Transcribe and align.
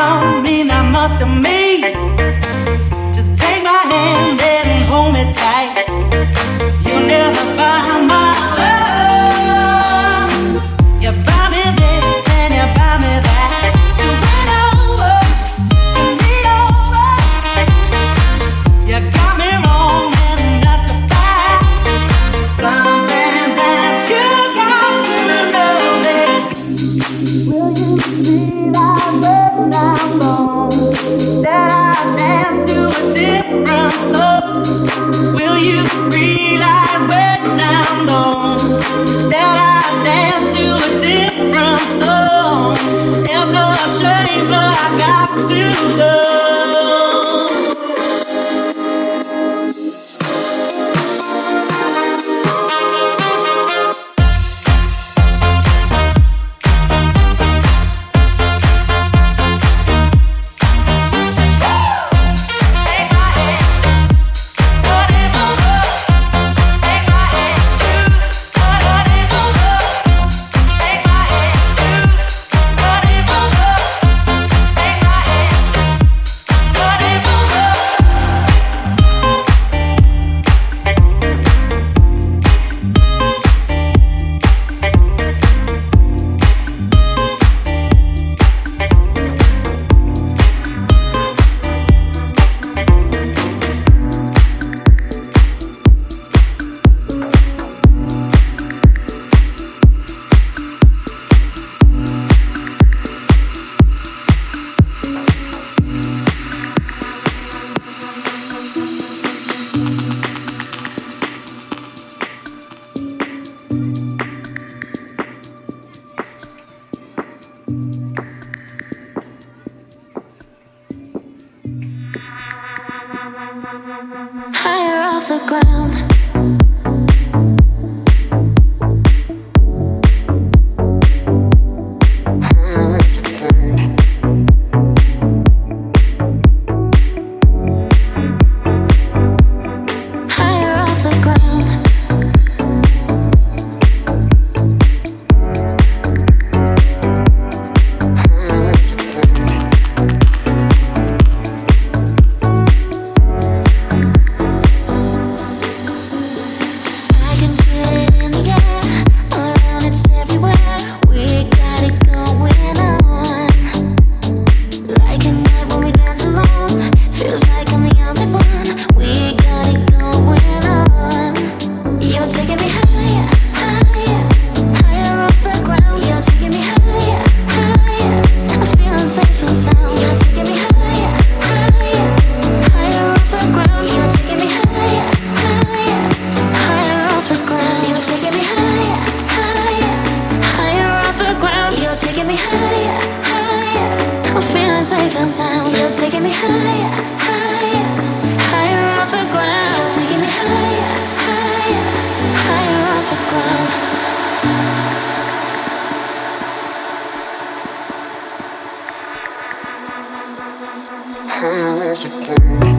don't 0.00 0.42
mean 0.42 0.66
that 0.68 0.86
much 0.96 1.12
to 1.20 1.26
me. 1.26 1.60
Just 3.16 3.36
take 3.36 3.62
my 3.62 3.82
hand 3.92 4.40
and 4.40 4.84
hold 4.90 5.12
me 5.12 5.24
tight. 5.30 5.84
You'll 6.86 7.06
never 7.16 7.44
find 7.58 8.09
hesitate 211.40 212.69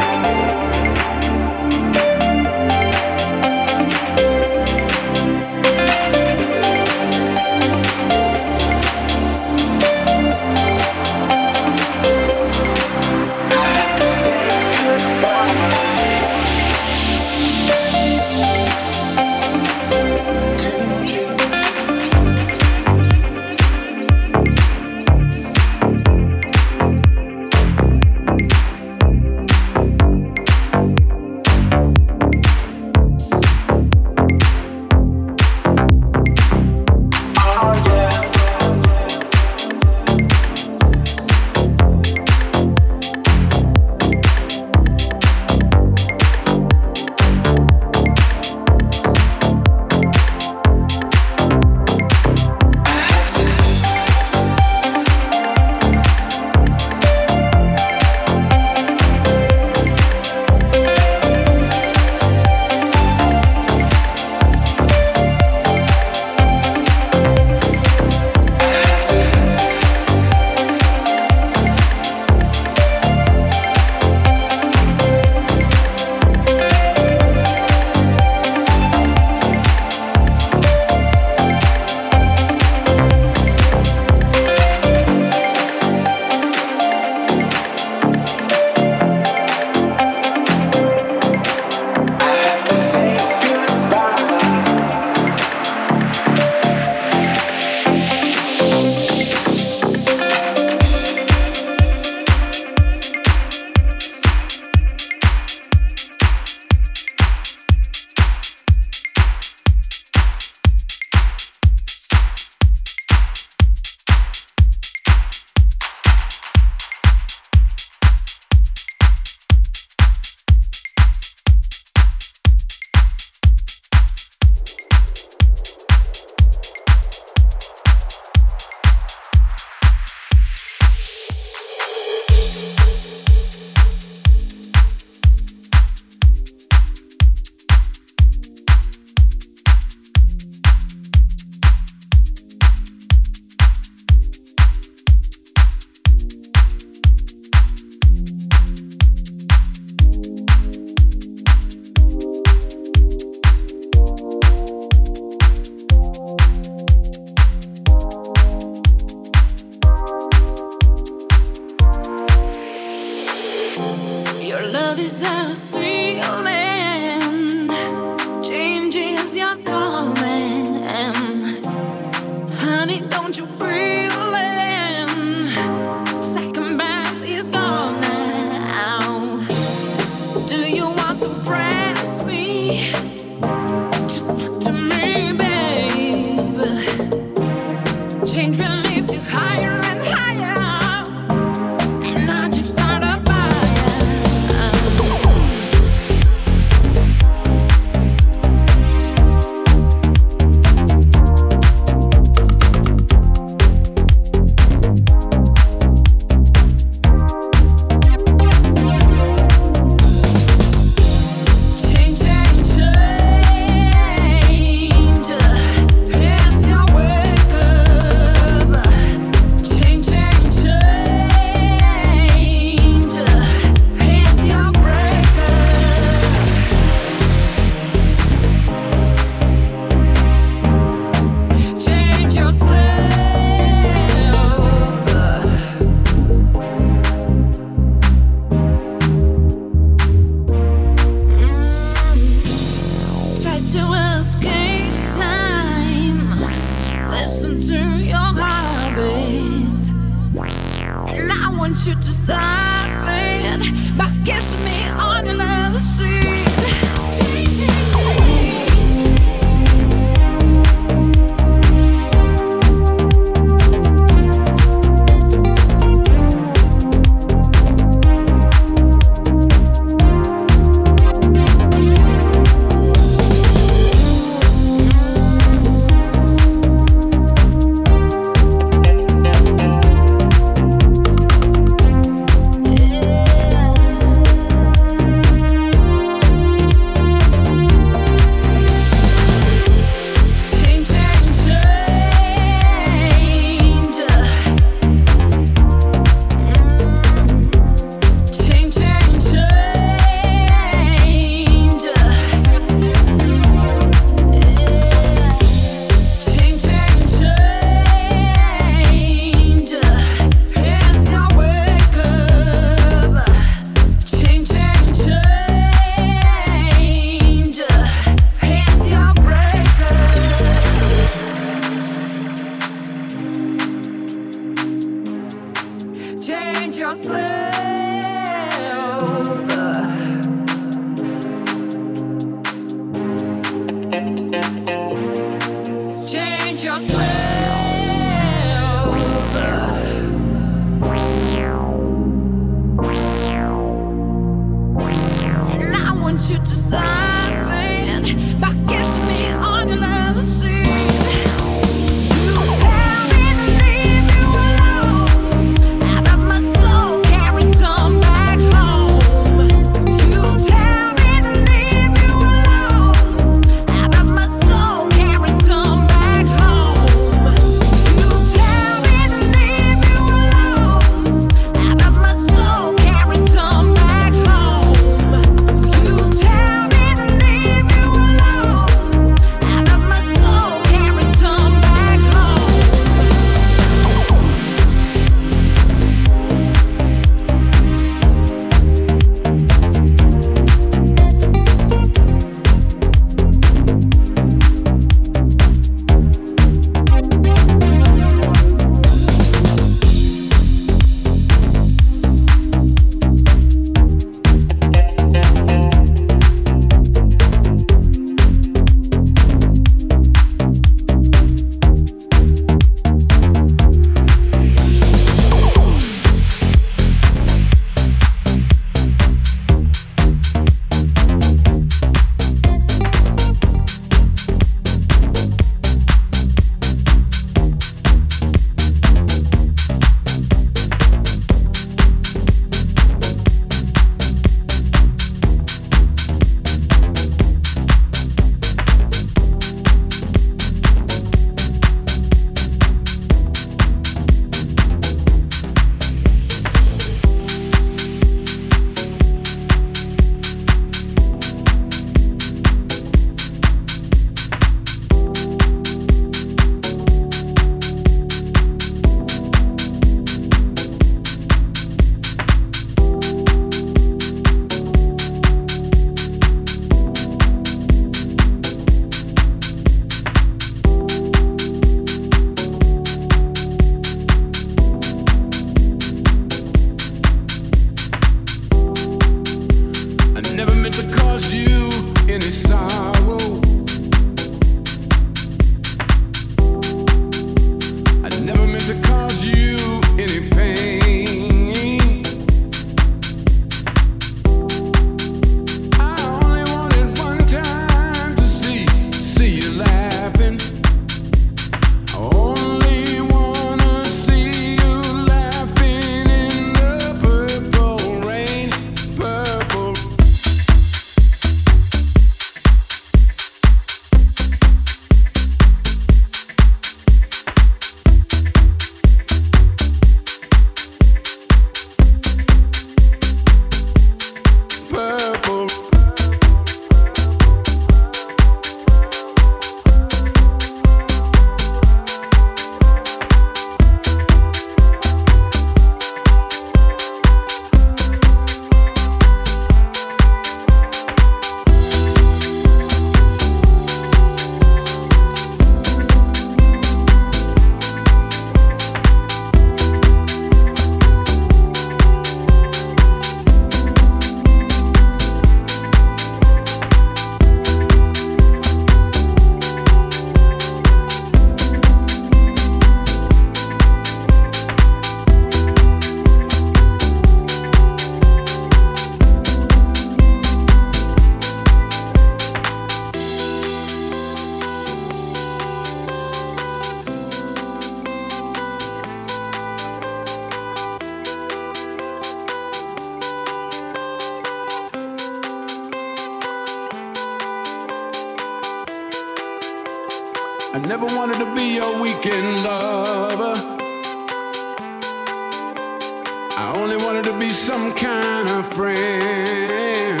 some 597.70 597.76
kind 597.76 598.28
of 598.28 598.46
friend. 598.52 600.00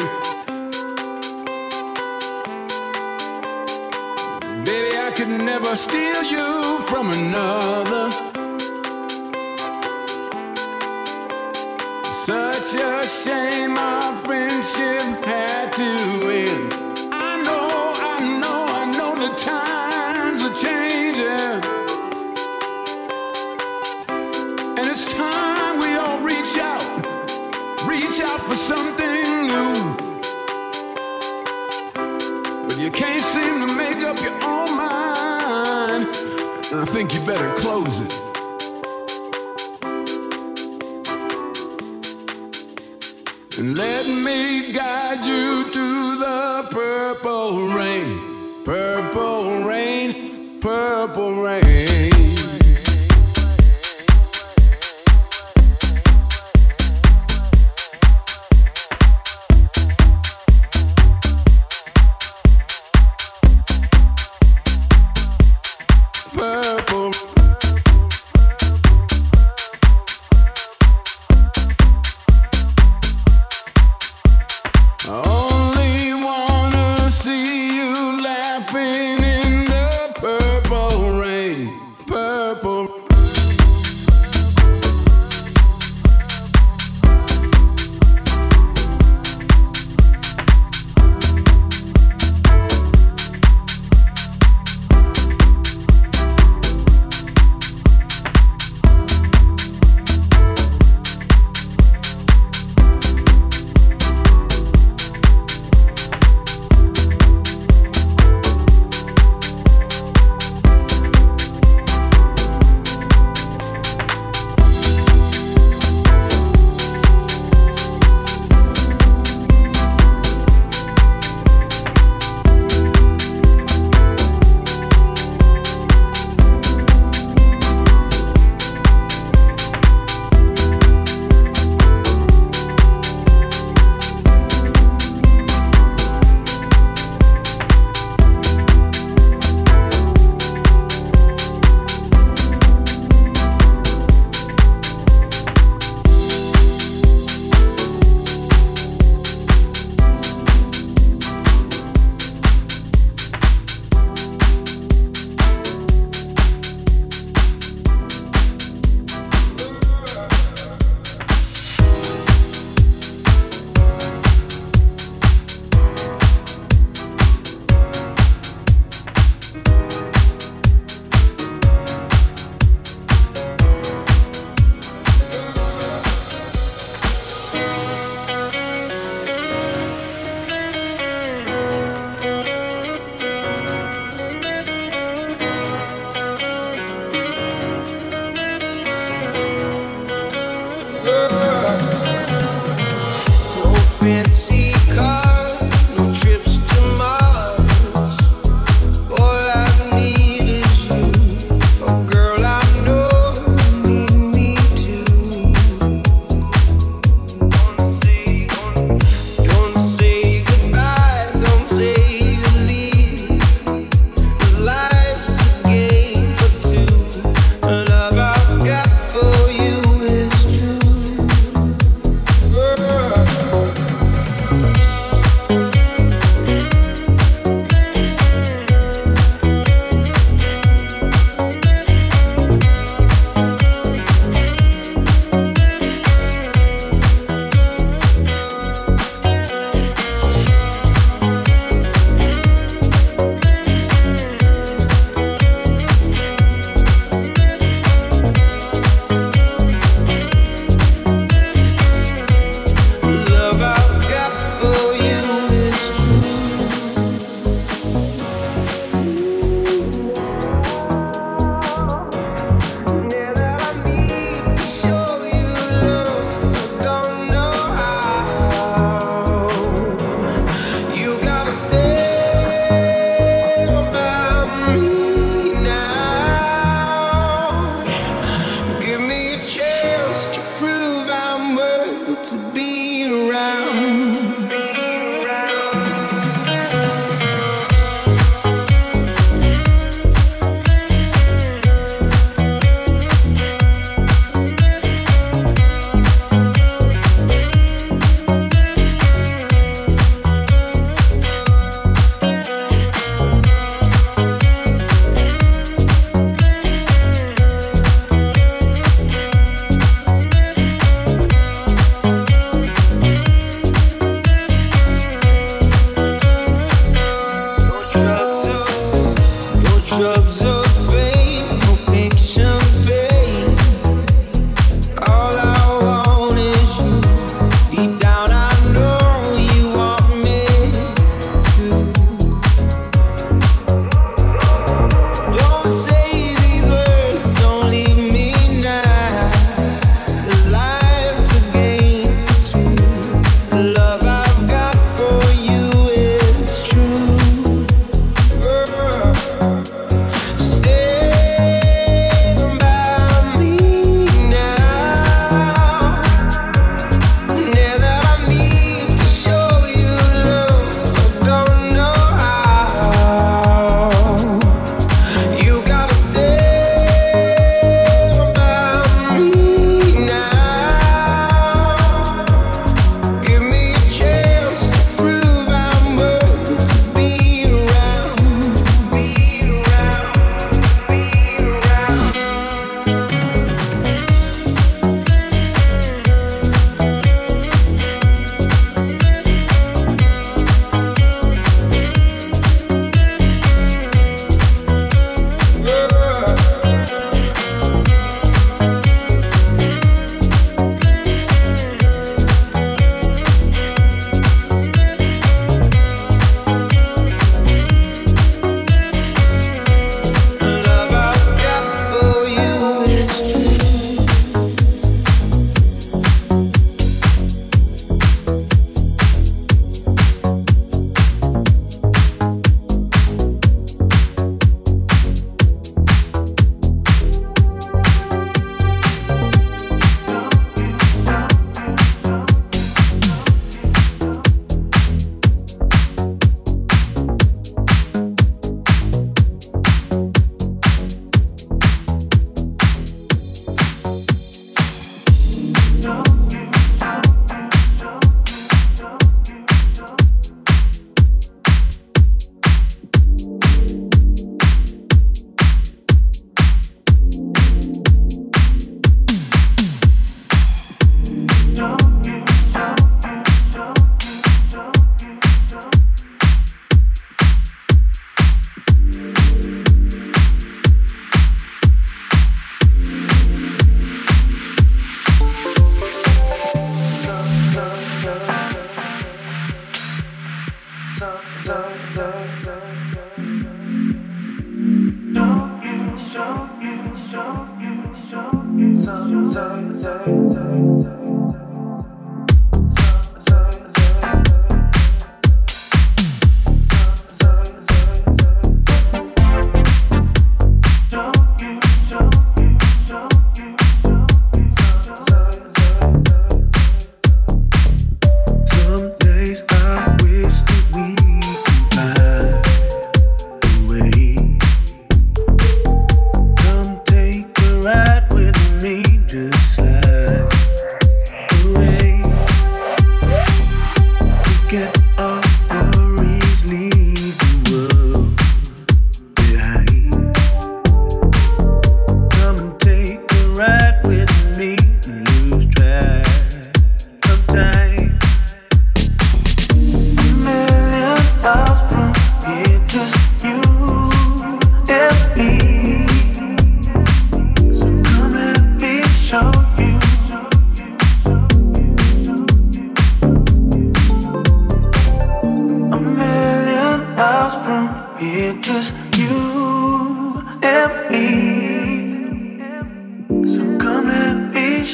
Baby, 4.64 4.92
I 4.98 5.10
could 5.14 5.28
never 5.28 5.74
steal 5.76 6.22
you 6.24 6.78
from 6.88 7.10
another. 7.10 8.10
Such 12.12 12.74
a 12.80 13.06
shame 13.06 13.76
our 13.76 14.14
friendship 14.14 15.24
had 15.24 15.72
to 15.76 16.30
end. 16.30 16.69
think 37.00 37.14
you 37.14 37.26
better 37.26 37.50
close 37.54 38.00
it. 38.00 38.29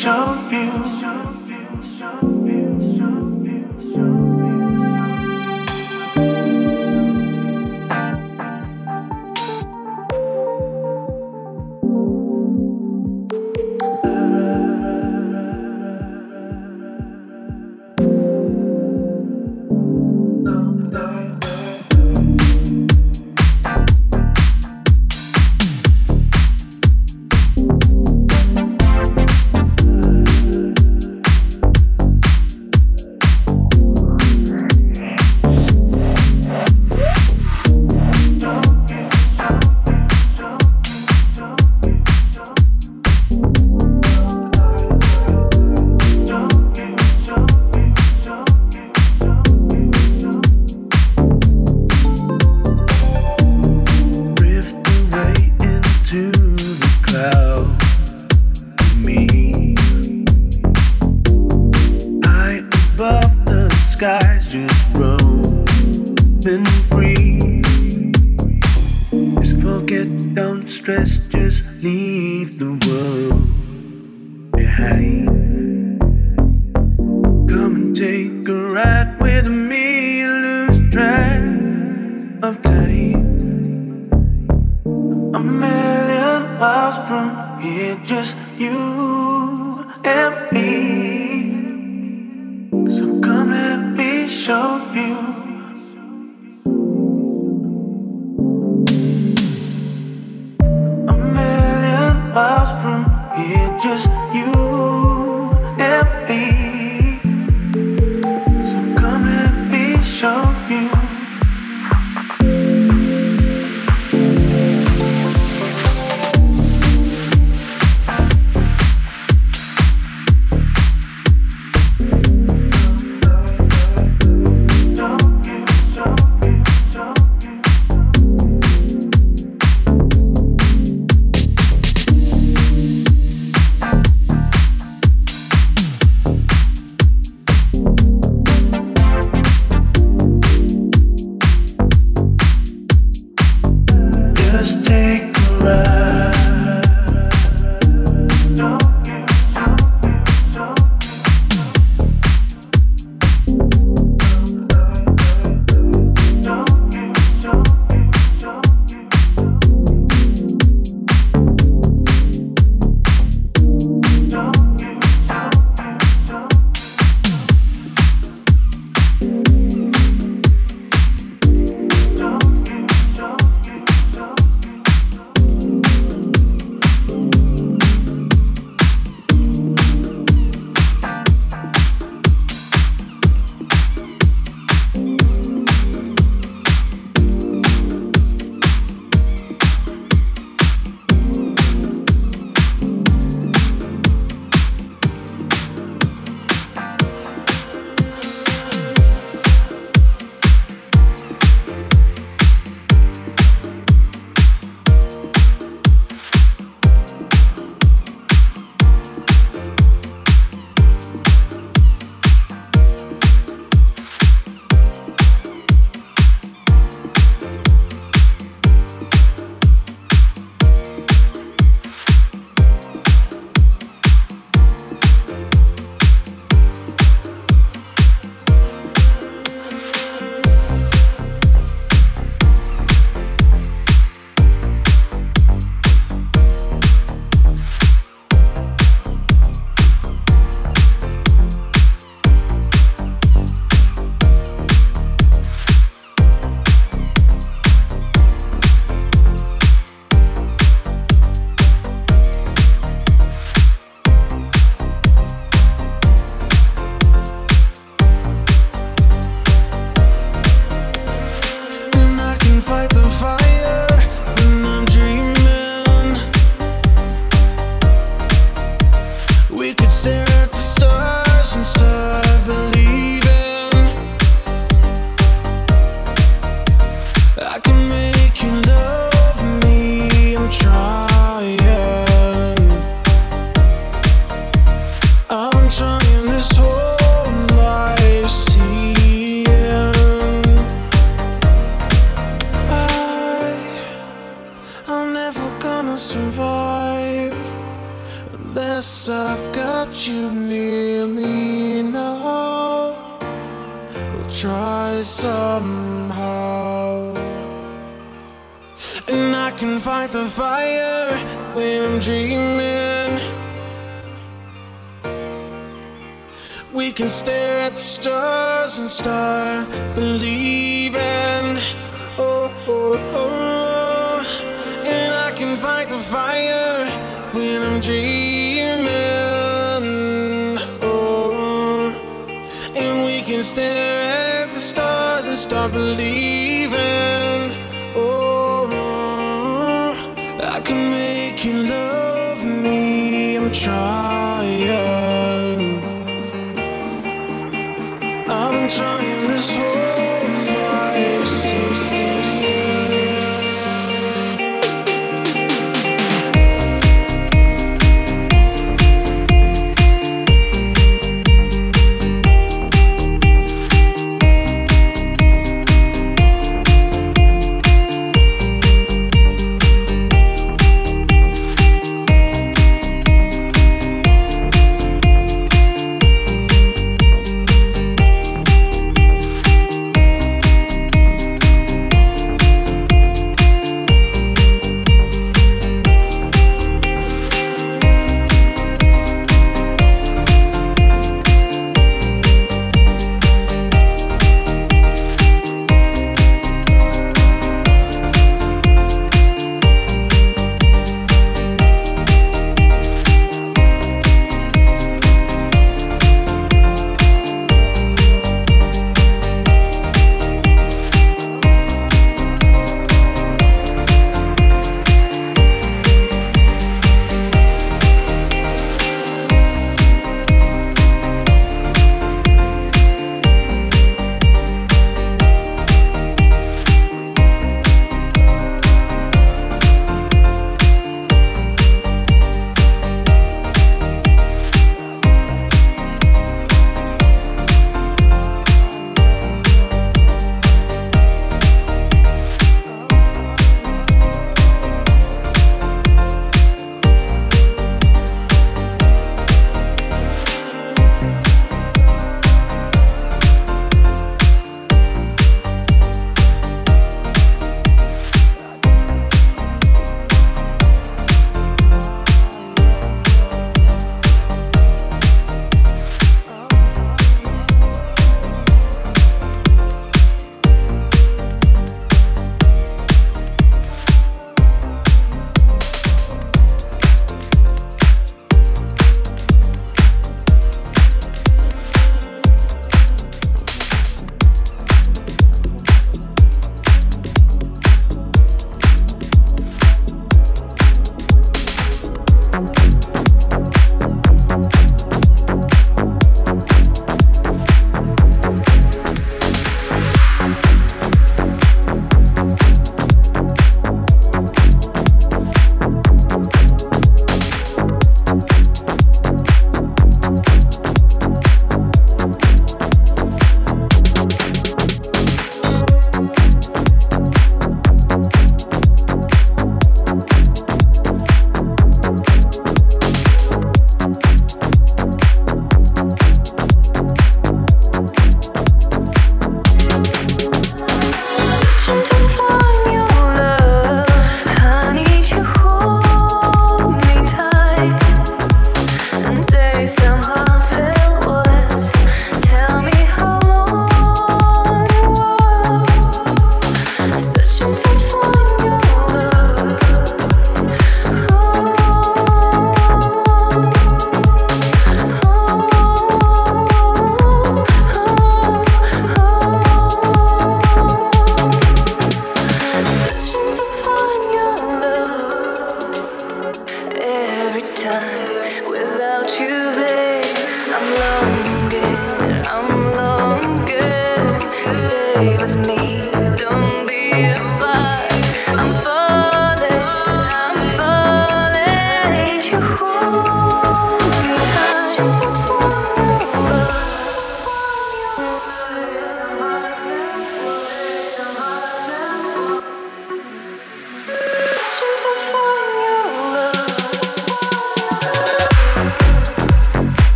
show 0.00 0.48
you 0.50 0.89